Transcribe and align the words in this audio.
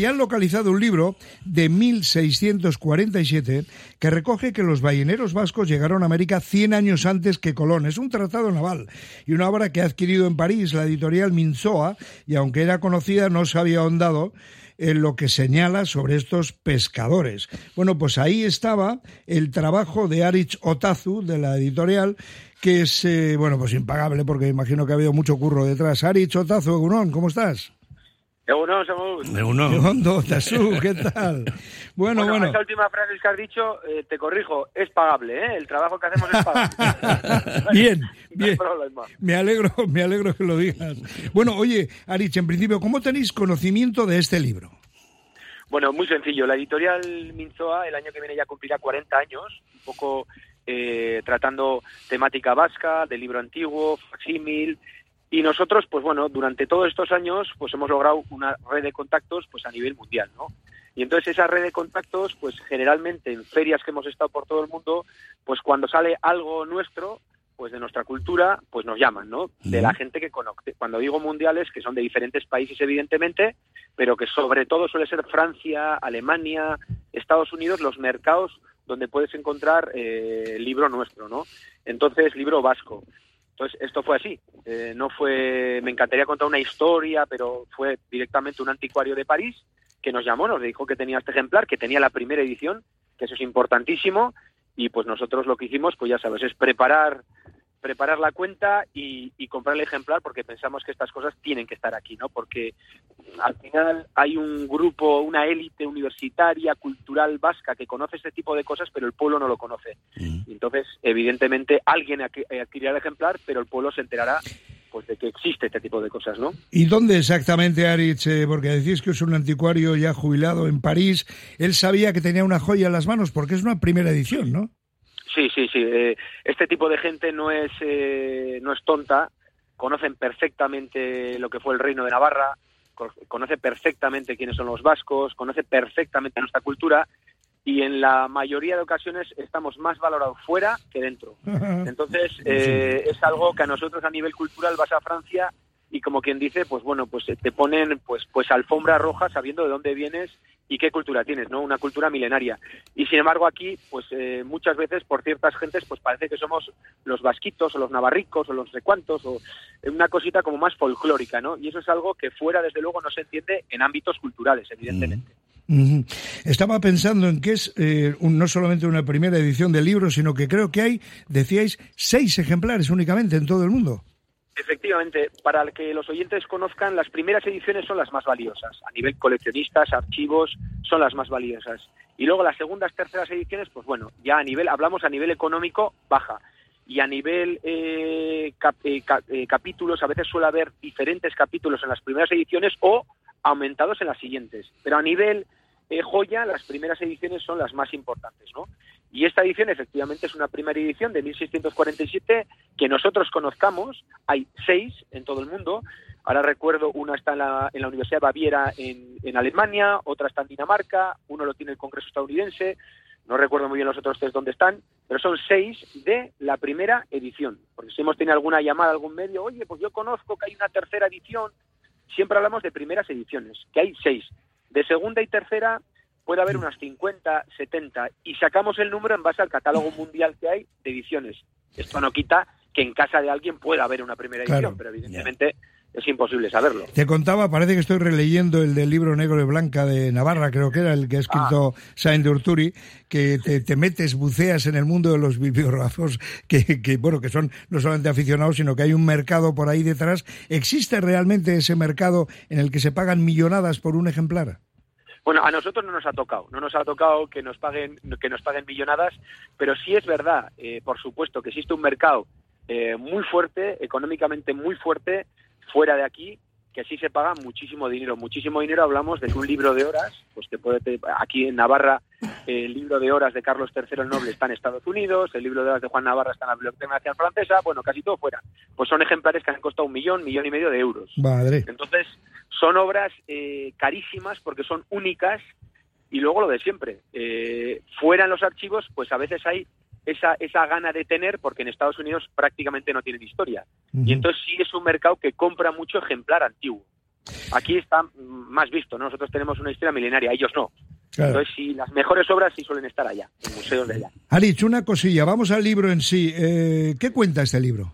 Y 0.00 0.06
han 0.06 0.16
localizado 0.16 0.70
un 0.70 0.80
libro 0.80 1.14
de 1.44 1.68
1647 1.68 3.66
que 3.98 4.08
recoge 4.08 4.54
que 4.54 4.62
los 4.62 4.80
balleneros 4.80 5.34
vascos 5.34 5.68
llegaron 5.68 6.02
a 6.02 6.06
América 6.06 6.40
100 6.40 6.72
años 6.72 7.04
antes 7.04 7.36
que 7.36 7.52
Colón. 7.52 7.84
Es 7.84 7.98
un 7.98 8.08
tratado 8.08 8.50
naval 8.50 8.86
y 9.26 9.34
una 9.34 9.46
obra 9.46 9.72
que 9.72 9.82
ha 9.82 9.84
adquirido 9.84 10.26
en 10.26 10.36
París 10.36 10.72
la 10.72 10.84
editorial 10.84 11.32
Minzoa 11.32 11.98
y 12.26 12.36
aunque 12.36 12.62
era 12.62 12.80
conocida 12.80 13.28
no 13.28 13.44
se 13.44 13.58
había 13.58 13.80
ahondado 13.80 14.32
en 14.78 15.02
lo 15.02 15.16
que 15.16 15.28
señala 15.28 15.84
sobre 15.84 16.16
estos 16.16 16.54
pescadores. 16.54 17.50
Bueno, 17.76 17.98
pues 17.98 18.16
ahí 18.16 18.44
estaba 18.44 19.02
el 19.26 19.50
trabajo 19.50 20.08
de 20.08 20.24
Arich 20.24 20.56
Otazu, 20.62 21.20
de 21.20 21.36
la 21.36 21.58
editorial, 21.58 22.16
que 22.62 22.80
es, 22.80 23.04
eh, 23.04 23.36
bueno, 23.36 23.58
pues 23.58 23.74
impagable, 23.74 24.24
porque 24.24 24.48
imagino 24.48 24.86
que 24.86 24.92
ha 24.92 24.96
habido 24.96 25.12
mucho 25.12 25.36
curro 25.36 25.66
detrás. 25.66 26.04
Arich 26.04 26.34
Otazu, 26.36 26.80
¿cómo 27.12 27.28
estás? 27.28 27.74
Egunon, 28.46 28.86
somos... 28.86 29.28
Egunon. 29.28 30.02
Tasu, 30.26 30.78
¿qué 30.80 30.94
tal? 30.94 31.44
Bueno, 31.96 32.26
bueno, 32.26 32.46
Esa 32.46 32.60
última 32.60 32.88
frase 32.88 33.12
que 33.20 33.28
has 33.28 33.36
dicho, 33.36 33.84
eh, 33.84 34.04
te 34.08 34.16
corrijo, 34.16 34.68
es 34.74 34.88
pagable, 34.90 35.34
¿eh? 35.34 35.56
El 35.56 35.66
trabajo 35.66 35.98
que 35.98 36.06
hacemos 36.06 36.32
es 36.32 36.44
pagable. 36.44 37.70
bien, 37.72 38.00
bien. 38.30 38.56
me 39.18 39.34
alegro, 39.34 39.70
me 39.86 40.02
alegro 40.02 40.34
que 40.34 40.44
lo 40.44 40.56
digas. 40.56 40.96
Bueno, 41.34 41.54
oye, 41.56 41.88
Arich, 42.06 42.38
en 42.38 42.46
principio, 42.46 42.80
¿cómo 42.80 43.02
tenéis 43.02 43.32
conocimiento 43.32 44.06
de 44.06 44.18
este 44.18 44.40
libro? 44.40 44.70
Bueno, 45.68 45.92
muy 45.92 46.06
sencillo. 46.06 46.46
La 46.46 46.54
editorial 46.54 47.02
Minzoa 47.34 47.86
el 47.86 47.94
año 47.94 48.12
que 48.12 48.20
viene 48.20 48.36
ya 48.36 48.46
cumplirá 48.46 48.78
40 48.78 49.18
años, 49.18 49.62
un 49.74 49.80
poco 49.84 50.26
eh, 50.66 51.20
tratando 51.24 51.82
temática 52.08 52.54
vasca, 52.54 53.04
de 53.04 53.18
libro 53.18 53.40
antiguo, 53.40 53.98
facsímil, 54.10 54.78
y 55.30 55.42
nosotros, 55.42 55.86
pues 55.88 56.02
bueno, 56.02 56.28
durante 56.28 56.66
todos 56.66 56.88
estos 56.88 57.12
años, 57.12 57.48
pues 57.56 57.72
hemos 57.72 57.88
logrado 57.88 58.24
una 58.30 58.56
red 58.68 58.82
de 58.82 58.92
contactos, 58.92 59.46
pues 59.50 59.64
a 59.64 59.70
nivel 59.70 59.94
mundial, 59.94 60.28
¿no? 60.36 60.48
Y 60.96 61.02
entonces 61.02 61.28
esa 61.28 61.46
red 61.46 61.62
de 61.62 61.70
contactos, 61.70 62.34
pues 62.34 62.58
generalmente 62.68 63.32
en 63.32 63.44
ferias 63.44 63.82
que 63.84 63.92
hemos 63.92 64.06
estado 64.06 64.28
por 64.28 64.46
todo 64.46 64.64
el 64.64 64.68
mundo, 64.68 65.06
pues 65.44 65.60
cuando 65.60 65.86
sale 65.86 66.16
algo 66.20 66.66
nuestro, 66.66 67.20
pues 67.56 67.70
de 67.72 67.78
nuestra 67.78 68.02
cultura, 68.04 68.58
pues 68.70 68.84
nos 68.84 68.98
llaman, 68.98 69.30
¿no? 69.30 69.50
De 69.62 69.80
la 69.80 69.94
gente 69.94 70.20
que 70.20 70.30
conoce. 70.30 70.74
Cuando 70.76 70.98
digo 70.98 71.20
mundiales, 71.20 71.70
que 71.70 71.80
son 71.80 71.94
de 71.94 72.00
diferentes 72.00 72.44
países, 72.46 72.80
evidentemente, 72.80 73.54
pero 73.94 74.16
que 74.16 74.26
sobre 74.26 74.66
todo 74.66 74.88
suele 74.88 75.06
ser 75.06 75.24
Francia, 75.26 75.94
Alemania, 75.94 76.78
Estados 77.12 77.52
Unidos, 77.52 77.80
los 77.80 77.98
mercados 77.98 78.60
donde 78.86 79.08
puedes 79.08 79.32
encontrar 79.34 79.92
eh, 79.94 80.56
libro 80.58 80.88
nuestro, 80.88 81.28
¿no? 81.28 81.44
Entonces, 81.84 82.34
libro 82.34 82.62
vasco. 82.62 83.04
Entonces, 83.60 83.82
esto 83.82 84.02
fue 84.02 84.16
así. 84.16 84.40
Eh, 84.64 84.94
no 84.96 85.10
fue, 85.10 85.80
me 85.82 85.90
encantaría 85.90 86.24
contar 86.24 86.48
una 86.48 86.58
historia, 86.58 87.26
pero 87.26 87.66
fue 87.76 87.98
directamente 88.10 88.62
un 88.62 88.70
anticuario 88.70 89.14
de 89.14 89.26
París 89.26 89.54
que 90.00 90.12
nos 90.12 90.24
llamó, 90.24 90.48
nos 90.48 90.62
dijo 90.62 90.86
que 90.86 90.96
tenía 90.96 91.18
este 91.18 91.32
ejemplar, 91.32 91.66
que 91.66 91.76
tenía 91.76 92.00
la 92.00 92.08
primera 92.08 92.40
edición, 92.40 92.82
que 93.18 93.26
eso 93.26 93.34
es 93.34 93.42
importantísimo, 93.42 94.32
y 94.76 94.88
pues 94.88 95.06
nosotros 95.06 95.44
lo 95.44 95.58
que 95.58 95.66
hicimos, 95.66 95.94
pues 95.98 96.08
ya 96.08 96.18
sabes, 96.18 96.42
es 96.42 96.54
preparar 96.54 97.20
preparar 97.80 98.18
la 98.18 98.32
cuenta 98.32 98.84
y, 98.92 99.30
comprar 99.48 99.74
el 99.74 99.82
ejemplar 99.82 100.22
porque 100.22 100.44
pensamos 100.44 100.84
que 100.84 100.92
estas 100.92 101.10
cosas 101.10 101.34
tienen 101.42 101.66
que 101.66 101.74
estar 101.74 101.92
aquí, 101.94 102.16
¿no? 102.16 102.28
Porque 102.28 102.74
al 103.42 103.56
final 103.56 104.06
hay 104.14 104.36
un 104.36 104.68
grupo, 104.68 105.20
una 105.20 105.44
élite 105.44 105.84
universitaria, 105.84 106.76
cultural 106.76 107.38
vasca 107.38 107.74
que 107.74 107.86
conoce 107.86 108.16
este 108.16 108.30
tipo 108.30 108.54
de 108.54 108.62
cosas, 108.62 108.88
pero 108.92 109.06
el 109.06 109.12
pueblo 109.12 109.40
no 109.40 109.48
lo 109.48 109.56
conoce. 109.56 109.96
Mm. 110.16 110.42
Entonces, 110.52 110.86
evidentemente, 111.02 111.80
alguien 111.84 112.22
adquirirá 112.22 112.92
el 112.92 112.98
ejemplar, 112.98 113.40
pero 113.44 113.58
el 113.58 113.66
pueblo 113.66 113.90
se 113.90 114.02
enterará 114.02 114.38
pues 114.90 115.06
de 115.06 115.16
que 115.16 115.28
existe 115.28 115.66
este 115.66 115.80
tipo 115.80 116.00
de 116.00 116.08
cosas, 116.08 116.38
¿no? 116.38 116.52
¿Y 116.70 116.86
dónde 116.86 117.18
exactamente, 117.18 117.86
Aritz? 117.86 118.26
Eh, 118.26 118.44
porque 118.46 118.68
decís 118.68 119.02
que 119.02 119.10
es 119.10 119.22
un 119.22 119.34
anticuario 119.34 119.96
ya 119.96 120.12
jubilado 120.12 120.66
en 120.66 120.80
París. 120.80 121.26
Él 121.58 121.74
sabía 121.74 122.12
que 122.12 122.20
tenía 122.20 122.44
una 122.44 122.58
joya 122.58 122.88
en 122.88 122.92
las 122.92 123.06
manos 123.06 123.30
porque 123.30 123.54
es 123.54 123.62
una 123.62 123.80
primera 123.80 124.10
edición, 124.10 124.52
¿no? 124.52 124.70
Sí, 125.34 125.48
sí, 125.54 125.68
sí. 125.68 125.82
Eh, 125.82 126.16
este 126.44 126.66
tipo 126.66 126.88
de 126.88 126.98
gente 126.98 127.32
no 127.32 127.50
es, 127.50 127.70
eh, 127.80 128.58
no 128.62 128.72
es 128.72 128.82
tonta, 128.84 129.30
conocen 129.76 130.16
perfectamente 130.16 131.38
lo 131.38 131.48
que 131.48 131.60
fue 131.60 131.74
el 131.74 131.80
reino 131.80 132.04
de 132.04 132.10
Navarra, 132.10 132.56
conoce 133.28 133.56
perfectamente 133.56 134.36
quiénes 134.36 134.56
son 134.56 134.66
los 134.66 134.82
vascos, 134.82 135.34
conoce 135.34 135.64
perfectamente 135.64 136.40
nuestra 136.40 136.60
cultura 136.60 137.08
y 137.64 137.82
en 137.82 138.00
la 138.00 138.28
mayoría 138.28 138.76
de 138.76 138.82
ocasiones 138.82 139.28
estamos 139.36 139.78
más 139.78 139.98
valorados 139.98 140.38
fuera 140.44 140.76
que 140.90 141.00
dentro. 141.00 141.36
Entonces, 141.46 142.32
eh, 142.44 143.04
es 143.06 143.22
algo 143.22 143.52
que 143.52 143.62
a 143.62 143.66
nosotros 143.66 144.02
a 144.04 144.10
nivel 144.10 144.34
cultural 144.34 144.74
vas 144.76 144.92
a 144.92 145.00
Francia 145.00 145.50
y 145.90 146.00
como 146.00 146.20
quien 146.20 146.38
dice, 146.38 146.64
pues 146.64 146.82
bueno, 146.82 147.06
pues 147.06 147.24
te 147.26 147.52
ponen 147.52 148.00
pues 148.06 148.24
pues 148.32 148.50
alfombra 148.50 148.98
roja 148.98 149.28
sabiendo 149.28 149.64
de 149.64 149.70
dónde 149.70 149.94
vienes 149.94 150.30
y 150.70 150.78
qué 150.78 150.92
cultura 150.92 151.24
tienes, 151.24 151.50
¿no? 151.50 151.60
Una 151.60 151.78
cultura 151.78 152.10
milenaria. 152.10 152.56
Y 152.94 153.04
sin 153.06 153.18
embargo 153.18 153.44
aquí, 153.44 153.76
pues 153.90 154.06
eh, 154.12 154.44
muchas 154.46 154.76
veces 154.76 155.02
por 155.02 155.22
ciertas 155.22 155.54
gentes, 155.56 155.84
pues 155.84 156.00
parece 156.00 156.28
que 156.28 156.36
somos 156.36 156.70
los 157.04 157.20
vasquitos 157.20 157.74
o 157.74 157.78
los 157.78 157.90
navarricos 157.90 158.48
o 158.48 158.52
los 158.52 158.70
recuantos 158.70 159.26
o 159.26 159.40
una 159.82 160.06
cosita 160.06 160.42
como 160.42 160.58
más 160.58 160.76
folclórica, 160.76 161.40
¿no? 161.40 161.58
Y 161.58 161.68
eso 161.68 161.80
es 161.80 161.88
algo 161.88 162.14
que 162.14 162.30
fuera, 162.30 162.62
desde 162.62 162.80
luego, 162.80 163.02
no 163.02 163.10
se 163.10 163.22
entiende 163.22 163.64
en 163.68 163.82
ámbitos 163.82 164.16
culturales, 164.20 164.68
evidentemente. 164.70 165.32
Estaba 166.44 166.80
pensando 166.80 167.28
en 167.28 167.40
que 167.40 167.52
es 167.52 167.72
eh, 167.76 168.14
no 168.20 168.48
solamente 168.48 168.86
una 168.86 169.04
primera 169.04 169.38
edición 169.38 169.72
del 169.72 169.84
libro, 169.84 170.10
sino 170.10 170.34
que 170.34 170.46
creo 170.46 170.70
que 170.70 170.82
hay, 170.82 171.00
decíais, 171.28 171.78
seis 171.96 172.38
ejemplares 172.38 172.90
únicamente 172.90 173.36
en 173.36 173.46
todo 173.46 173.64
el 173.64 173.70
mundo. 173.70 174.04
Efectivamente, 174.60 175.30
para 175.42 175.64
que 175.72 175.94
los 175.94 176.10
oyentes 176.10 176.46
conozcan, 176.46 176.94
las 176.94 177.08
primeras 177.08 177.46
ediciones 177.46 177.86
son 177.86 177.96
las 177.96 178.12
más 178.12 178.24
valiosas. 178.24 178.78
A 178.86 178.90
nivel 178.92 179.16
coleccionistas, 179.16 179.90
archivos, 179.94 180.54
son 180.82 181.00
las 181.00 181.14
más 181.14 181.30
valiosas. 181.30 181.88
Y 182.18 182.26
luego 182.26 182.42
las 182.42 182.58
segundas, 182.58 182.92
terceras 182.94 183.30
ediciones, 183.30 183.70
pues 183.70 183.86
bueno, 183.86 184.10
ya 184.22 184.36
a 184.36 184.44
nivel, 184.44 184.68
hablamos 184.68 185.02
a 185.02 185.08
nivel 185.08 185.30
económico, 185.30 185.94
baja. 186.10 186.38
Y 186.86 187.00
a 187.00 187.06
nivel 187.06 187.58
eh, 187.62 188.52
eh, 188.84 189.02
eh, 189.28 189.46
capítulos, 189.46 190.02
a 190.02 190.06
veces 190.06 190.26
suele 190.26 190.46
haber 190.46 190.72
diferentes 190.82 191.34
capítulos 191.34 191.82
en 191.82 191.88
las 191.88 192.02
primeras 192.02 192.30
ediciones 192.30 192.74
o 192.80 193.06
aumentados 193.42 193.98
en 194.02 194.08
las 194.08 194.18
siguientes. 194.18 194.70
Pero 194.84 194.98
a 194.98 195.02
nivel 195.02 195.46
joya, 196.02 196.46
las 196.46 196.62
primeras 196.64 197.00
ediciones 197.02 197.42
son 197.42 197.58
las 197.58 197.74
más 197.74 197.92
importantes, 197.92 198.48
¿no? 198.54 198.66
Y 199.12 199.24
esta 199.24 199.42
edición 199.42 199.68
efectivamente 199.68 200.26
es 200.26 200.34
una 200.34 200.46
primera 200.46 200.78
edición 200.78 201.12
de 201.12 201.22
1647 201.22 202.46
que 202.78 202.88
nosotros 202.88 203.28
conozcamos. 203.30 204.04
Hay 204.26 204.46
seis 204.64 204.94
en 205.10 205.24
todo 205.24 205.40
el 205.40 205.50
mundo. 205.50 205.82
Ahora 206.22 206.42
recuerdo, 206.42 206.92
una 206.92 207.16
está 207.16 207.32
en 207.32 207.38
la, 207.38 207.70
en 207.72 207.82
la 207.82 207.88
Universidad 207.88 208.18
de 208.20 208.26
Baviera 208.26 208.72
en, 208.76 209.16
en, 209.22 209.36
Alemania, 209.36 209.98
otra 210.04 210.28
está 210.28 210.42
en 210.42 210.48
Dinamarca, 210.48 211.16
uno 211.28 211.44
lo 211.44 211.54
tiene 211.54 211.72
el 211.72 211.78
Congreso 211.78 212.06
estadounidense. 212.06 212.76
No 213.26 213.36
recuerdo 213.36 213.68
muy 213.68 213.76
bien 213.76 213.86
los 213.86 213.98
otros 213.98 214.18
tres 214.18 214.32
dónde 214.32 214.50
están, 214.50 214.80
pero 215.08 215.20
son 215.20 215.36
seis 215.48 215.78
de 216.04 216.32
la 216.38 216.56
primera 216.56 217.06
edición. 217.10 217.58
Porque 217.74 217.92
si 217.92 218.02
hemos 218.02 218.16
tenido 218.16 218.34
alguna 218.34 218.60
llamada, 218.60 218.90
algún 218.90 219.14
medio, 219.14 219.44
oye, 219.44 219.66
pues 219.66 219.80
yo 219.80 219.90
conozco 219.90 220.36
que 220.36 220.46
hay 220.46 220.54
una 220.54 220.68
tercera 220.68 221.06
edición. 221.06 221.52
Siempre 222.14 222.36
hablamos 222.36 222.62
de 222.62 222.72
primeras 222.72 223.08
ediciones, 223.08 223.58
que 223.72 223.80
hay 223.80 223.94
seis. 224.02 224.24
De 224.70 224.84
segunda 224.84 225.20
y 225.20 225.26
tercera 225.26 225.80
puede 226.24 226.42
haber 226.42 226.56
unas 226.56 226.78
50, 226.78 227.44
70 227.56 228.08
y 228.24 228.34
sacamos 228.36 228.78
el 228.78 228.90
número 228.90 229.14
en 229.14 229.22
base 229.22 229.42
al 229.42 229.48
catálogo 229.48 229.90
mundial 229.90 230.36
que 230.40 230.48
hay 230.48 230.66
de 230.84 230.90
ediciones. 230.90 231.36
Esto 231.76 232.00
no 232.00 232.10
quita 232.10 232.46
que 232.72 232.82
en 232.82 232.94
casa 232.94 233.20
de 233.20 233.30
alguien 233.30 233.58
pueda 233.58 233.84
haber 233.84 234.02
una 234.02 234.16
primera 234.16 234.44
edición, 234.44 234.76
pero 234.76 234.90
evidentemente 234.90 235.56
es 235.92 236.06
imposible 236.06 236.50
saberlo. 236.50 236.84
Te 236.94 237.06
contaba, 237.06 237.50
parece 237.50 237.74
que 237.74 237.80
estoy 237.80 237.98
releyendo 237.98 238.62
el 238.62 238.74
del 238.74 238.90
libro 238.90 239.16
Negro 239.16 239.40
y 239.40 239.44
Blanca 239.44 239.86
de 239.86 240.12
Navarra, 240.12 240.50
creo 240.50 240.70
que 240.70 240.80
era 240.80 240.92
el 240.92 241.08
que 241.08 241.16
ha 241.16 241.20
escrito 241.20 241.74
ah. 241.76 241.80
Sain 241.94 242.22
de 242.22 242.30
Urturi, 242.30 242.72
que 243.08 243.38
te, 243.38 243.76
metes, 243.76 244.14
buceas 244.14 244.66
en 244.66 244.76
el 244.76 244.84
mundo 244.84 245.12
de 245.12 245.18
los 245.18 245.38
bibliógrafos, 245.38 246.18
que, 246.48 246.80
que, 246.82 246.96
bueno, 246.96 247.20
que 247.20 247.28
son 247.28 247.50
no 247.68 247.80
solamente 247.80 248.08
aficionados, 248.08 248.56
sino 248.56 248.76
que 248.76 248.84
hay 248.84 248.92
un 248.92 249.04
mercado 249.04 249.54
por 249.54 249.68
ahí 249.68 249.82
detrás. 249.82 250.24
¿Existe 250.48 251.00
realmente 251.00 251.56
ese 251.56 251.76
mercado 251.76 252.28
en 252.48 252.58
el 252.58 252.70
que 252.70 252.80
se 252.80 252.92
pagan 252.92 253.24
millonadas 253.24 253.80
por 253.80 253.96
un 253.96 254.08
ejemplar? 254.08 254.60
Bueno, 255.24 255.44
a 255.44 255.50
nosotros 255.50 255.84
no 255.84 255.92
nos 255.92 256.06
ha 256.06 256.12
tocado, 256.12 256.48
no 256.50 256.60
nos 256.60 256.74
ha 256.74 256.84
tocado 256.84 257.26
que 257.26 257.42
nos 257.42 257.58
paguen, 257.58 258.00
que 258.20 258.28
nos 258.28 258.42
paguen 258.42 258.64
millonadas, 258.66 259.14
pero 259.58 259.74
sí 259.76 259.94
es 259.94 260.06
verdad, 260.06 260.50
eh, 260.56 260.80
por 260.82 260.98
supuesto, 260.98 261.42
que 261.42 261.50
existe 261.50 261.74
un 261.74 261.82
mercado 261.82 262.26
eh, 262.68 262.96
muy 262.96 263.22
fuerte, 263.24 263.84
económicamente 263.84 264.54
muy 264.54 264.76
fuerte, 264.76 265.26
fuera 265.72 265.96
de 265.96 266.04
aquí, 266.04 266.38
que 266.72 266.84
sí 266.84 266.96
se 266.98 267.10
paga 267.10 267.34
muchísimo 267.34 267.88
dinero. 267.88 268.16
Muchísimo 268.16 268.60
dinero 268.60 268.84
hablamos 268.84 269.20
de 269.20 269.26
que 269.26 269.38
un 269.38 269.46
libro 269.46 269.74
de 269.74 269.84
horas, 269.84 270.12
pues 270.34 270.46
que 270.48 270.58
puede 270.58 270.80
aquí 271.18 271.46
en 271.46 271.56
Navarra 271.56 272.00
el 272.46 272.74
libro 272.74 273.00
de 273.00 273.10
horas 273.10 273.34
de 273.34 273.42
Carlos 273.42 273.70
III 273.74 274.02
el 274.02 274.08
Noble 274.08 274.30
está 274.30 274.46
en 274.46 274.52
Estados 274.52 274.86
Unidos, 274.86 275.30
el 275.34 275.42
libro 275.42 275.64
de 275.64 275.70
horas 275.70 275.82
de 275.82 275.88
Juan 275.88 276.04
Navarra 276.04 276.32
está 276.32 276.44
en 276.44 276.50
la 276.50 276.54
Biblioteca 276.54 276.86
Nacional 276.86 277.16
Francesa, 277.16 277.60
bueno, 277.64 277.82
casi 277.82 278.02
todo 278.02 278.16
fuera. 278.16 278.40
Pues 278.76 278.88
son 278.88 279.02
ejemplares 279.02 279.42
que 279.42 279.50
han 279.50 279.60
costado 279.60 279.86
un 279.86 279.92
millón, 279.92 280.24
millón 280.24 280.46
y 280.46 280.50
medio 280.50 280.70
de 280.70 280.78
euros. 280.78 281.10
Madre. 281.16 281.64
Entonces, 281.66 282.06
son 282.48 282.76
obras 282.76 283.12
eh, 283.26 283.72
carísimas 283.76 284.38
porque 284.40 284.62
son 284.62 284.84
únicas 284.90 285.40
y 286.10 286.20
luego 286.20 286.42
lo 286.42 286.48
de 286.48 286.58
siempre. 286.58 287.00
Eh, 287.12 287.82
fuera 287.98 288.24
en 288.24 288.30
los 288.30 288.42
archivos, 288.42 288.86
pues 288.94 289.10
a 289.12 289.16
veces 289.16 289.44
hay 289.46 289.66
esa, 290.10 290.34
esa 290.38 290.66
gana 290.66 290.92
de 290.92 291.04
tener, 291.04 291.38
porque 291.38 291.62
en 291.62 291.68
Estados 291.68 291.98
Unidos 291.98 292.28
prácticamente 292.34 292.92
no 292.92 293.02
tienen 293.02 293.22
historia. 293.22 293.64
Y 293.92 294.12
entonces 294.12 294.42
sí 294.44 294.56
es 294.58 294.72
un 294.74 294.84
mercado 294.84 295.16
que 295.16 295.32
compra 295.32 295.72
mucho 295.72 295.98
ejemplar 295.98 296.42
antiguo. 296.42 296.84
Aquí 297.52 297.76
está 297.76 298.02
más 298.14 298.70
visto, 298.70 298.98
nosotros 298.98 299.30
tenemos 299.30 299.58
una 299.58 299.70
historia 299.70 299.92
milenaria, 299.92 300.32
ellos 300.32 300.50
no. 300.54 300.70
Entonces, 301.16 301.52
sí, 301.54 301.74
las 301.74 301.90
mejores 301.92 302.30
obras 302.30 302.52
sí 302.54 302.62
suelen 302.62 302.84
estar 302.84 303.06
allá, 303.06 303.28
en 303.44 303.54
museos 303.54 303.88
de 303.88 303.94
allá. 303.94 304.10
Arich, 304.28 304.62
una 304.62 304.84
cosilla, 304.84 305.24
vamos 305.24 305.50
al 305.50 305.64
libro 305.64 305.90
en 305.90 306.00
sí. 306.00 306.32
Eh, 306.36 306.94
¿Qué 307.00 307.12
cuenta 307.12 307.42
este 307.42 307.60
libro? 307.60 307.92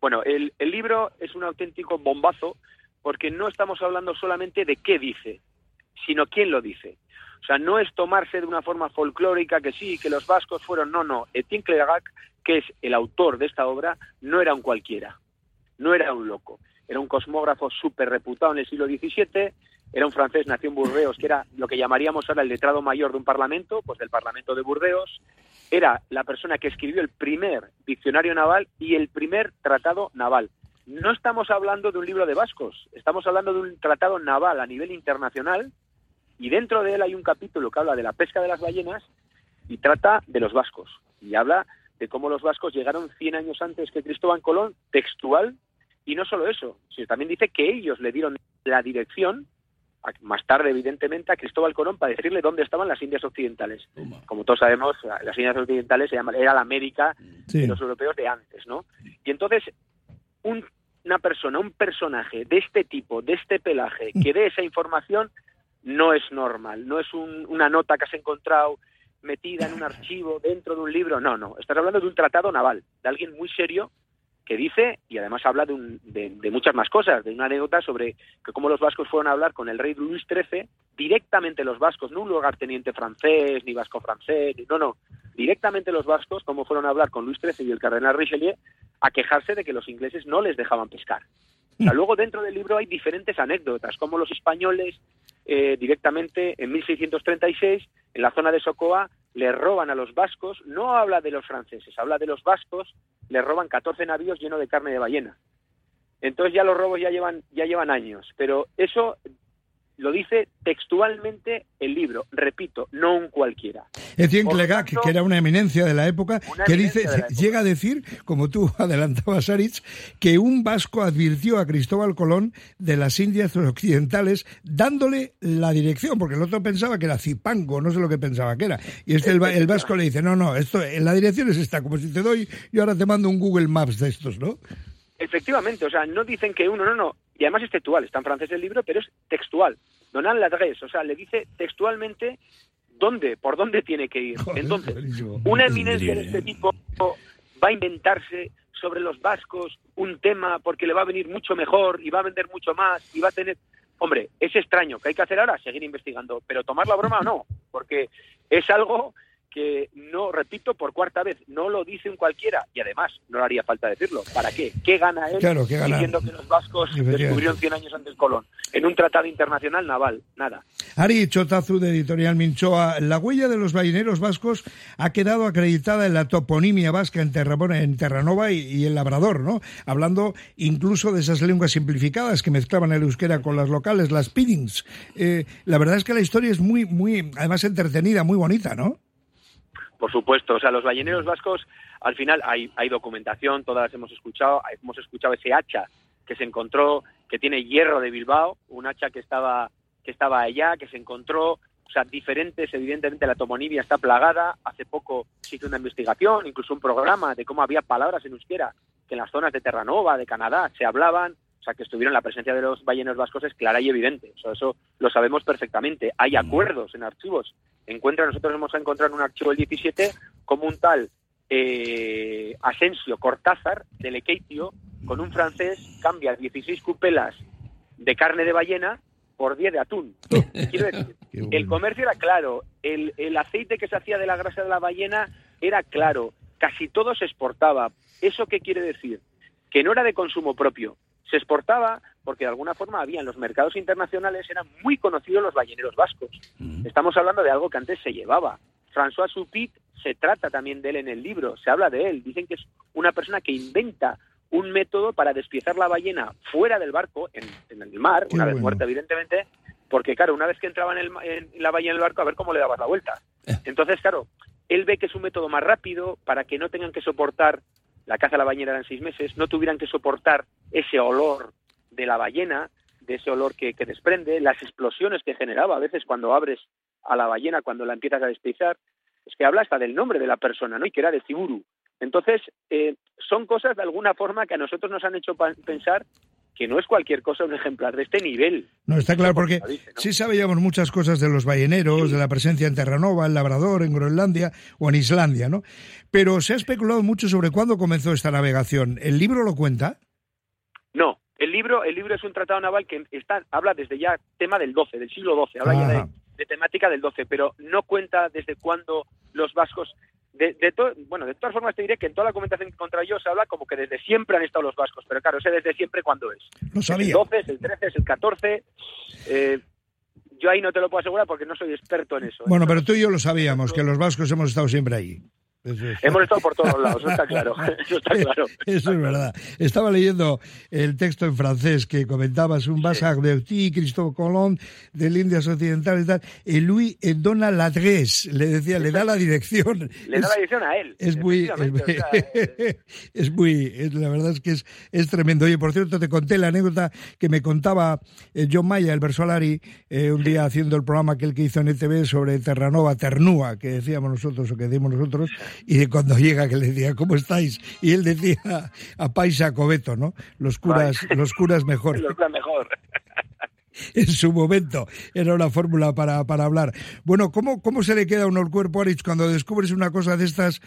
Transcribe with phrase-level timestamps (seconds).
[0.00, 2.56] Bueno, el, el libro es un auténtico bombazo
[3.02, 5.40] porque no estamos hablando solamente de qué dice,
[6.06, 6.96] sino quién lo dice.
[7.40, 10.90] O sea, no es tomarse de una forma folclórica que sí, que los vascos fueron,
[10.90, 11.26] no, no.
[11.32, 12.12] Etienne Clergac,
[12.44, 15.18] que es el autor de esta obra, no era un cualquiera,
[15.78, 16.58] no era un loco.
[16.88, 19.52] Era un cosmógrafo súper reputado en el siglo XVII,
[19.92, 23.12] era un francés, nació en Burdeos, que era lo que llamaríamos ahora el letrado mayor
[23.12, 25.20] de un parlamento, pues del Parlamento de Burdeos.
[25.70, 30.50] Era la persona que escribió el primer diccionario naval y el primer tratado naval.
[30.86, 34.66] No estamos hablando de un libro de vascos, estamos hablando de un tratado naval a
[34.66, 35.72] nivel internacional
[36.38, 39.02] y dentro de él hay un capítulo que habla de la pesca de las ballenas
[39.68, 40.90] y trata de los vascos.
[41.20, 41.66] Y habla
[41.98, 45.54] de cómo los vascos llegaron 100 años antes que Cristóbal Colón, textual,
[46.04, 49.46] y no solo eso, sino también dice que ellos le dieron la dirección,
[50.20, 53.88] más tarde evidentemente, a Cristóbal Colón para decirle dónde estaban las Indias Occidentales.
[54.26, 57.16] Como todos sabemos, las Indias Occidentales se era la América
[57.46, 58.84] de los europeos de antes, ¿no?
[59.24, 59.64] Y entonces,
[60.44, 65.30] una persona, un personaje de este tipo, de este pelaje, que dé esa información,
[65.86, 68.78] no es normal, no es una nota que has encontrado
[69.22, 72.50] metida en un archivo dentro de un libro, no, no, estás hablando de un tratado
[72.50, 73.92] naval, de alguien muy serio
[74.44, 78.52] que dice, y además habla de, de, muchas más cosas, de una anécdota sobre que
[78.52, 82.20] cómo los vascos fueron a hablar con el rey Luis XIII, directamente los vascos, no
[82.20, 84.96] un lugarteniente francés, ni vasco francés, no, no,
[85.34, 88.54] directamente los vascos, cómo fueron a hablar con Luis XIII y el cardenal Richelieu,
[89.00, 91.22] a quejarse de que los ingleses no les dejaban pescar.
[91.78, 94.96] luego dentro del libro hay diferentes anécdotas, como los españoles
[95.46, 97.84] eh, directamente en 1636,
[98.14, 101.96] en la zona de Socoa, le roban a los vascos, no habla de los franceses,
[101.98, 102.94] habla de los vascos,
[103.28, 105.36] le roban 14 navíos llenos de carne de ballena.
[106.20, 109.18] Entonces ya los robos ya llevan, ya llevan años, pero eso
[109.98, 113.84] lo dice textualmente el libro, repito, no un cualquiera.
[114.16, 118.48] Etienne Clegac, que era una eminencia de la época, que dice, llega a decir, como
[118.48, 119.82] tú adelantabas, Aritz,
[120.18, 126.34] que un vasco advirtió a Cristóbal Colón de las Indias Occidentales dándole la dirección, porque
[126.34, 128.80] el otro pensaba que era Zipango, no sé lo que pensaba que era.
[129.04, 131.96] Y este el, el vasco le dice, no, no, esto, la dirección es esta, como
[131.98, 134.58] si te doy, yo ahora te mando un Google Maps de estos, ¿no?
[135.18, 138.24] Efectivamente, o sea, no dicen que uno, no, no, y además es textual, está en
[138.24, 139.76] francés el libro, pero es textual.
[140.12, 142.38] Donan l'adresse, o sea, le dice textualmente
[142.98, 144.36] dónde, por dónde tiene que ir.
[144.54, 144.94] Entonces,
[145.44, 146.72] una eminencia de este tipo
[147.62, 152.00] va a inventarse sobre los vascos un tema porque le va a venir mucho mejor
[152.02, 153.56] y va a vender mucho más y va a tener...
[153.98, 155.58] Hombre, es extraño, que hay que hacer ahora?
[155.58, 158.10] Seguir investigando, pero tomar la broma o no, porque
[158.50, 159.14] es algo
[159.56, 163.44] que no, repito por cuarta vez, no lo dice un cualquiera y además no le
[163.46, 164.22] haría falta decirlo.
[164.34, 164.70] ¿Para qué?
[164.84, 168.44] ¿Qué gana él diciendo que los vascos descubrieron 100 años antes Colón?
[168.74, 170.62] En un tratado internacional naval, nada.
[170.96, 174.62] Ari Chotazu de Editorial Minchoa, la huella de los balleneros vascos
[174.98, 179.62] ha quedado acreditada en la toponimia vasca en, en Terranova y, el Labrador, ¿no?
[179.86, 184.84] Hablando incluso de esas lenguas simplificadas que mezclaban el euskera con las locales, las piddings.
[185.14, 188.98] Eh, la verdad es que la historia es muy, muy, además entretenida, muy bonita, ¿no?
[189.98, 191.66] Por supuesto, o sea, los balleneros vascos,
[192.00, 195.84] al final hay, hay documentación, todas hemos escuchado, hemos escuchado ese hacha
[196.26, 199.70] que se encontró, que tiene hierro de Bilbao, un hacha que estaba,
[200.04, 204.84] que estaba allá, que se encontró, o sea, diferentes, evidentemente la tomonimia está plagada, hace
[204.84, 208.74] poco se hizo una investigación, incluso un programa de cómo había palabras en euskera
[209.08, 212.22] que en las zonas de Terranova, de Canadá, se hablaban, o sea, que estuvieron la
[212.22, 216.12] presencia de los balleneros vascos es clara y evidente, o sea, eso lo sabemos perfectamente,
[216.18, 217.54] hay acuerdos en archivos
[217.86, 220.12] encuentra, nosotros hemos encontrado en un archivo del 17
[220.44, 221.10] como un tal
[221.48, 224.72] eh, Asensio Cortázar de Lequeitio,
[225.04, 227.34] con un francés, cambia 16 cupelas
[227.96, 229.00] de carne de ballena
[229.36, 230.16] por 10 de atún.
[230.70, 234.62] Quiero decir, el comercio era claro, el, el aceite que se hacía de la grasa
[234.62, 235.28] de la ballena
[235.60, 237.92] era claro, casi todo se exportaba.
[238.20, 239.20] ¿Eso qué quiere decir?
[239.70, 240.96] Que no era de consumo propio,
[241.30, 245.54] se exportaba porque de alguna forma había en los mercados internacionales, eran muy conocidos los
[245.54, 246.28] balleneros vascos.
[246.84, 248.58] Estamos hablando de algo que antes se llevaba.
[248.92, 249.70] François Supit
[250.02, 252.24] se trata también de él en el libro, se habla de él.
[252.24, 254.18] Dicen que es una persona que inventa
[254.50, 257.44] un método para despiezar la ballena fuera del barco, en,
[257.80, 259.46] el mar, una vez muerta, evidentemente,
[259.88, 262.34] porque, claro, una vez que entraba en, en, la ballena en el barco, a ver
[262.34, 263.20] cómo le dabas la vuelta.
[263.46, 263.54] Eh.
[263.66, 264.26] Entonces, claro,
[264.68, 267.62] él ve que es un método más rápido para que no tengan que soportar
[268.06, 271.52] la caza a la ballena eran seis meses, no tuvieran que soportar ese olor
[271.96, 276.34] de la ballena, de ese olor que, desprende, las explosiones que generaba a veces cuando
[276.34, 276.60] abres
[277.04, 278.76] a la ballena, cuando la empiezas a despizar,
[279.24, 280.86] es que habla hasta del nombre de la persona, ¿no?
[280.86, 281.62] Y que era de Ciburu.
[281.98, 282.94] Entonces, eh,
[283.28, 286.04] son cosas de alguna forma que a nosotros nos han hecho pensar
[286.54, 288.68] que no es cualquier cosa un ejemplar de este nivel.
[288.86, 289.60] No, está claro, porque
[289.96, 293.92] sí sabíamos muchas cosas de los balleneros, de la presencia en Terranova, en Labrador, en
[293.92, 295.62] Groenlandia o en Islandia, ¿no?
[296.10, 298.98] Pero se ha especulado mucho sobre cuándo comenzó esta navegación.
[299.02, 299.98] ¿El libro lo cuenta?
[300.94, 304.58] No, el libro, el libro es un tratado naval que está, habla desde ya tema
[304.58, 306.04] del 12, del siglo XII, habla ya de,
[306.36, 309.94] de, temática del 12, pero no cuenta desde cuándo los vascos
[310.38, 310.72] de, de
[311.08, 313.28] bueno, de todas formas te diré que en toda la documentación que encontré yo se
[313.28, 316.30] habla como que desde siempre han estado los vascos, pero claro, sé desde siempre cuándo
[316.32, 316.42] es.
[316.74, 317.06] No sabía.
[317.06, 318.64] el 12, es el 13, es el 14.
[319.28, 319.58] Eh,
[320.38, 322.44] yo ahí no te lo puedo asegurar porque no soy experto en eso.
[322.44, 322.46] ¿eh?
[322.48, 325.22] Bueno, pero tú y yo lo sabíamos, que los vascos hemos estado siempre ahí.
[326.02, 327.54] Hemos estado por todos lados, eso está claro.
[327.86, 328.46] Eso, está claro.
[328.66, 329.34] eso es verdad.
[329.58, 334.58] Estaba leyendo el texto en francés que comentabas, un Bassac de Octi, Cristóbal Colón,
[334.92, 336.22] del Indias Occidentales y tal.
[336.44, 339.90] Y Louis dona l'adresse, le decía, le da la dirección.
[340.08, 340.96] Le da la dirección a él.
[340.98, 341.50] Es muy.
[343.14, 343.70] Es, muy.
[343.92, 345.46] la verdad es que es, es tremendo.
[345.46, 348.00] Oye, por cierto, te conté la anécdota que me contaba
[348.34, 351.68] eh, John Maya, el Versolari, eh, un día haciendo el programa aquel que hizo en
[351.68, 355.30] ETV sobre Terranova, Ternúa, que decíamos nosotros o que decimos nosotros
[355.64, 357.58] y de cuando llega que le decía, ¿cómo estáis?
[357.80, 360.14] Y él decía a Paisa Cobeto, ¿no?
[360.38, 361.98] Los curas, los curas mejor.
[361.98, 362.68] Los curas mejor.
[363.94, 366.72] en su momento era una fórmula para, para hablar.
[367.04, 370.16] Bueno, ¿cómo, ¿cómo se le queda a uno el cuerpo, Arich, cuando descubres una cosa
[370.16, 370.60] de estas?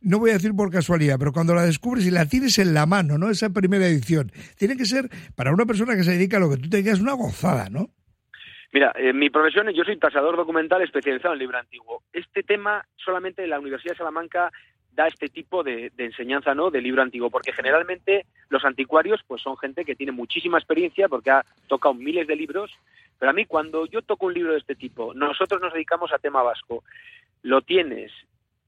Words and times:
No 0.00 0.18
voy 0.18 0.30
a 0.30 0.34
decir 0.34 0.52
por 0.54 0.70
casualidad, 0.70 1.16
pero 1.18 1.32
cuando 1.32 1.54
la 1.54 1.62
descubres 1.62 2.04
y 2.06 2.10
la 2.10 2.26
tienes 2.26 2.58
en 2.58 2.74
la 2.74 2.86
mano, 2.86 3.18
¿no? 3.18 3.30
Esa 3.30 3.50
primera 3.50 3.86
edición. 3.86 4.32
Tiene 4.56 4.76
que 4.76 4.84
ser, 4.84 5.08
para 5.36 5.52
una 5.52 5.64
persona 5.64 5.94
que 5.94 6.02
se 6.02 6.12
dedica 6.12 6.38
a 6.38 6.40
lo 6.40 6.50
que 6.50 6.56
tú 6.56 6.68
te 6.68 6.78
digas, 6.78 7.00
una 7.00 7.12
gozada, 7.12 7.70
¿no? 7.70 7.90
Mira, 8.72 8.90
en 8.96 9.18
mi 9.18 9.28
profesión 9.28 9.68
yo 9.70 9.84
soy 9.84 9.98
tasador 9.98 10.36
documental 10.36 10.80
especializado 10.80 11.34
en 11.34 11.40
libro 11.40 11.58
antiguo. 11.58 12.02
Este 12.10 12.42
tema 12.42 12.84
solamente 12.96 13.46
la 13.46 13.60
Universidad 13.60 13.92
de 13.92 13.98
Salamanca 13.98 14.50
da 14.92 15.06
este 15.06 15.28
tipo 15.28 15.62
de, 15.62 15.92
enseñanza 15.98 16.54
no 16.54 16.70
de 16.70 16.80
libro 16.80 17.02
antiguo 17.02 17.30
porque 17.30 17.52
generalmente 17.52 18.26
los 18.48 18.64
anticuarios 18.64 19.20
pues 19.26 19.42
son 19.42 19.58
gente 19.58 19.84
que 19.84 19.94
tiene 19.94 20.12
muchísima 20.12 20.58
experiencia 20.58 21.08
porque 21.08 21.30
ha 21.30 21.44
tocado 21.66 21.94
miles 21.94 22.26
de 22.26 22.36
libros 22.36 22.70
pero 23.18 23.30
a 23.30 23.32
mí 23.32 23.46
cuando 23.46 23.86
yo 23.86 24.02
toco 24.02 24.26
un 24.26 24.34
libro 24.34 24.52
de 24.52 24.58
este 24.58 24.74
tipo 24.74 25.14
nosotros 25.14 25.62
nos 25.62 25.72
dedicamos 25.72 26.12
a 26.12 26.18
tema 26.18 26.42
vasco 26.42 26.84
lo 27.40 27.62
tienes 27.62 28.12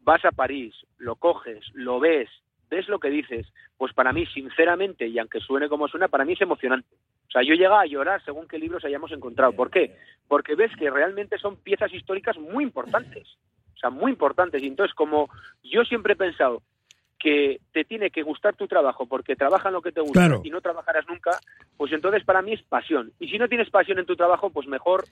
vas 0.00 0.24
a 0.24 0.32
París 0.32 0.74
lo 0.96 1.16
coges 1.16 1.62
lo 1.74 2.00
ves 2.00 2.30
ves 2.70 2.88
lo 2.88 2.98
que 2.98 3.10
dices 3.10 3.46
pues 3.76 3.92
para 3.92 4.12
mí 4.12 4.26
sinceramente 4.26 5.06
y 5.06 5.18
aunque 5.18 5.40
suene 5.40 5.68
como 5.68 5.88
suena 5.88 6.08
para 6.08 6.24
mí 6.24 6.32
es 6.34 6.40
emocionante 6.40 6.96
o 7.28 7.30
sea, 7.30 7.42
yo 7.42 7.54
llega 7.54 7.80
a 7.80 7.86
llorar 7.86 8.24
según 8.24 8.46
qué 8.46 8.60
libros 8.60 8.84
hayamos 8.84 9.10
encontrado. 9.10 9.52
¿Por 9.52 9.68
qué? 9.68 9.96
Porque 10.28 10.54
ves 10.54 10.70
que 10.78 10.88
realmente 10.88 11.36
son 11.38 11.56
piezas 11.56 11.92
históricas 11.92 12.38
muy 12.38 12.62
importantes. 12.62 13.26
O 13.74 13.78
sea, 13.78 13.90
muy 13.90 14.12
importantes. 14.12 14.62
Y 14.62 14.68
entonces, 14.68 14.94
como 14.94 15.28
yo 15.64 15.82
siempre 15.82 16.12
he 16.12 16.16
pensado 16.16 16.62
que 17.18 17.60
te 17.72 17.84
tiene 17.84 18.10
que 18.10 18.22
gustar 18.22 18.54
tu 18.54 18.68
trabajo 18.68 19.06
porque 19.06 19.34
trabajan 19.34 19.72
lo 19.72 19.82
que 19.82 19.90
te 19.90 20.00
gusta 20.00 20.40
y 20.44 20.50
no 20.50 20.60
trabajarás 20.60 21.08
nunca, 21.08 21.32
pues 21.76 21.90
entonces 21.92 22.22
para 22.22 22.40
mí 22.40 22.52
es 22.52 22.62
pasión. 22.62 23.12
Y 23.18 23.28
si 23.28 23.38
no 23.38 23.48
tienes 23.48 23.70
pasión 23.70 23.98
en 23.98 24.06
tu 24.06 24.14
trabajo, 24.14 24.50
pues 24.50 24.68
mejor 24.68 25.04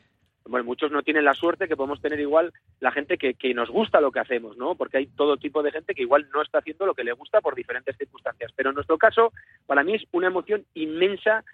bueno, 0.46 0.64
muchos 0.64 0.90
no 0.90 1.02
tienen 1.02 1.24
la 1.24 1.34
suerte 1.34 1.68
que 1.68 1.76
podemos 1.76 2.00
tener 2.00 2.20
igual 2.20 2.52
la 2.80 2.90
gente 2.90 3.18
que, 3.18 3.34
que, 3.34 3.54
nos 3.54 3.70
gusta 3.70 4.00
lo 4.00 4.10
que 4.10 4.20
hacemos, 4.20 4.56
¿no? 4.56 4.74
Porque 4.74 4.98
hay 4.98 5.06
todo 5.06 5.36
tipo 5.36 5.62
de 5.62 5.70
gente 5.70 5.94
que 5.94 6.02
igual 6.02 6.28
no 6.32 6.42
está 6.42 6.58
haciendo 6.58 6.86
lo 6.86 6.94
que 6.94 7.04
le 7.04 7.12
gusta 7.12 7.40
por 7.40 7.54
diferentes 7.54 7.96
circunstancias. 7.96 8.52
Pero 8.54 8.70
en 8.70 8.74
nuestro 8.74 8.98
caso, 8.98 9.32
para 9.66 9.84
mí 9.84 9.94
es 9.94 10.04
una 10.12 10.28
emoción 10.28 10.64
inmensa 10.74 11.44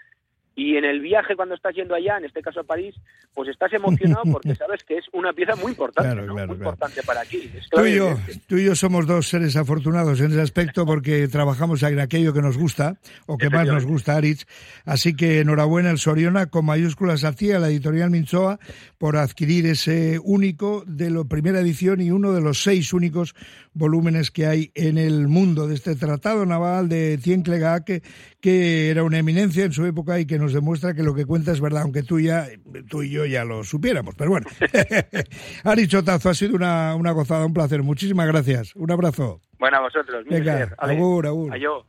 y 0.59 0.77
en 0.77 0.85
el 0.85 1.01
viaje, 1.01 1.37
cuando 1.37 1.55
estás 1.55 1.73
yendo 1.73 1.95
allá, 1.95 2.19
en 2.19 2.25
este 2.25 2.43
caso 2.43 2.59
a 2.59 2.65
París, 2.65 2.93
pues 3.33 3.49
estás 3.49 3.73
emocionado 3.73 4.25
porque 4.33 4.57
sabes 4.57 4.83
que 4.83 4.99
es 4.99 5.05
una 5.13 5.33
pieza 5.33 5.55
muy 5.55 5.71
importante, 5.71 6.21
muy 6.21 6.43
importante 6.43 7.01
para 7.05 7.21
aquí. 7.21 7.49
tú, 7.71 7.87
y 7.87 7.95
yo, 7.95 8.17
tú 8.49 8.57
y 8.57 8.65
yo 8.65 8.75
somos 8.75 9.07
dos 9.07 9.29
seres 9.29 9.55
afortunados 9.55 10.21
en 10.21 10.33
ese 10.33 10.41
aspecto 10.41 10.85
porque 10.85 11.29
trabajamos 11.29 11.81
en 11.85 12.01
aquello 12.01 12.33
que 12.33 12.43
nos 12.43 12.59
gusta, 12.59 12.97
o 13.27 13.39
que 13.39 13.51
más 13.51 13.69
nos 13.69 13.87
gusta, 13.87 14.17
Aritz. 14.17 14.47
Así 14.85 15.15
que 15.15 15.39
enhorabuena 15.39 15.93
el 15.93 15.99
Soriona, 15.99 16.47
con 16.47 16.65
mayúsculas 16.65 17.23
hacía 17.23 17.61
la 17.61 17.69
editorial 17.69 18.11
Minchoa, 18.11 18.59
por 18.99 19.17
adquirir 19.17 19.65
ese 19.67 20.19
único 20.25 20.83
de 20.89 21.11
la 21.11 21.23
primera 21.23 21.61
edición 21.61 22.01
y 22.01 22.11
uno 22.11 22.33
de 22.33 22.41
los 22.41 22.65
seis 22.65 22.93
únicos 22.93 23.37
volúmenes 23.79 24.31
que 24.31 24.47
hay 24.47 24.73
en 24.75 24.99
el 24.99 25.29
mundo 25.29 25.67
de 25.67 25.75
este 25.75 25.95
tratado 25.95 26.45
naval 26.45 26.89
de 26.89 27.19
Cienclega, 27.23 27.85
que, 27.85 28.03
que 28.41 28.91
era 28.91 29.05
una 29.05 29.19
eminencia 29.19 29.65
en 29.65 29.73
su 29.73 29.87
época 29.87 30.19
y 30.19 30.27
que 30.27 30.39
nos 30.39 30.53
demuestra 30.53 30.95
que 30.95 31.03
lo 31.03 31.15
que 31.15 31.25
cuenta 31.25 31.53
es 31.53 31.61
verdad, 31.61 31.83
aunque 31.83 32.03
tú, 32.03 32.21
ya, 32.21 32.47
tú 32.89 33.03
y 33.03 33.11
yo 33.11 33.25
ya 33.25 33.45
lo 33.45 33.65
supiéramos. 33.65 34.15
Pero 34.17 34.31
bueno, 34.31 34.47
Ari 35.65 35.87
Chotazo, 35.89 36.29
ha 36.29 36.35
sido 36.35 36.57
una, 36.57 36.95
una 36.95 37.13
gozada, 37.13 37.47
un 37.47 37.55
placer. 37.55 37.83
Muchísimas 37.83 38.27
gracias. 38.27 38.75
Un 38.77 38.91
abrazo. 38.91 39.41
Bueno, 39.59 39.79
a 39.79 39.81
vosotros. 39.81 40.25
Venga, 40.29 40.75
agur, 40.79 41.27
agur. 41.27 41.55